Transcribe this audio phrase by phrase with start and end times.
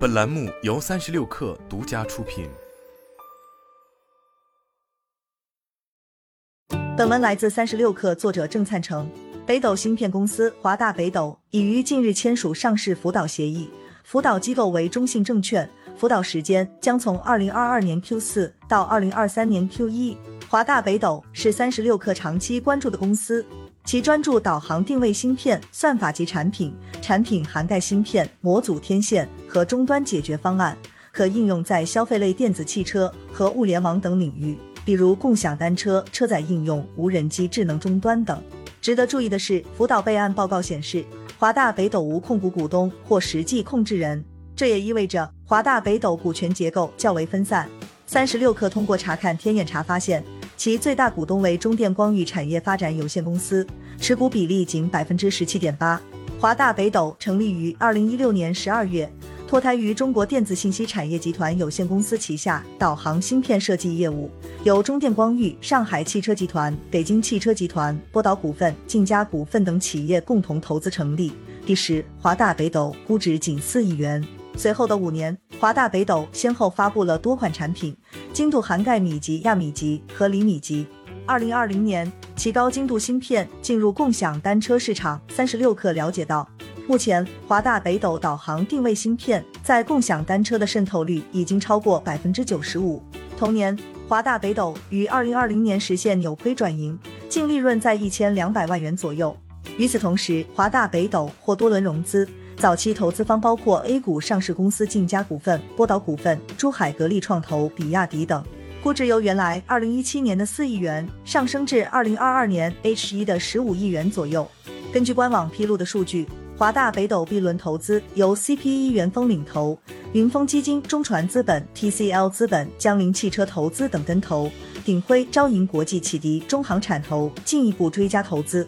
[0.00, 2.48] 本栏目由三十六氪独家出品。
[6.96, 9.06] 本文来自三十六氪，作者郑灿成。
[9.44, 13.68] 北斗芯片公司华大北斗已于近日签署上市辅导协议，
[14.02, 15.68] 辅导机构为中信证券，
[15.98, 20.16] 辅导时间将从二零二二年 Q 四到二零二三年 Q 一。
[20.48, 23.44] 华大北斗是三十六氪长期关注的公司。
[23.84, 26.72] 其专注导航定位芯片、算法及产品，
[27.02, 30.76] 产品涵盖芯片、模组、天线和终端解决方案，
[31.10, 38.40] 可应用在消费类电子汽车和物联网等领域，比如共享单车、车载应用、无人机、智能终端等。
[38.80, 41.04] 值得注意的是，辅导备案报告显示，
[41.36, 47.68] 华大北斗无控股股东或实际控制人，这也意味着华大北斗股权结构较为分散。
[48.06, 50.22] 三十六氪通过查看天眼查发现。
[50.60, 53.66] 其最大股东为中电光域产业发展有限公司，
[53.98, 55.98] 持股比例仅百分之十七点八。
[56.38, 59.10] 华大北斗成立于二零一六年十二月，
[59.48, 64.30] 脱胎于中国电子信息产业集团有限公司旗下导航芯片设计业务，
[64.62, 71.32] 由中电光域、上海汽车集团、北京汽车集团、波导股份、晋嘉股份等企业共同投资成立。
[71.64, 74.22] 第十，华大北斗估值仅四亿元。
[74.56, 77.94] 随后的五年，华大北斗先后发布了多款产品，
[78.32, 80.86] 精度涵盖米级、亚米级和厘米级。
[81.26, 85.20] 二零二零年，其高精度芯片进入共享单车市场。
[85.28, 86.48] 三十六氪了解到，
[86.86, 93.02] 目前华大北斗导航定位芯片在共享单车的渗透率已经超过百分之九十五。
[93.36, 99.36] 同年，华大北斗于二零二零年实现扭亏转盈，净利润在一千两百万元左右。
[99.80, 102.28] 与此同时，华大北斗获多轮融资。
[102.58, 108.44] 早期投资方包括 A 股上市公司晋嘉股份、波导股份、珠海格力创投、比亚迪等，
[108.82, 114.46] 估值由原来二零一七年的四亿元上升至二零二二年 H 一的十五亿元左右。
[114.92, 119.78] 根据官网披露的数据，华大北斗 B 轮投资由 CPE 元丰领投，
[120.12, 124.50] 云峰基金、中传资本、TCL 资本、江铃汽车投资等跟投，
[124.84, 128.66] 鼎晖、招银国际启迪、中航产投进一步追加投资。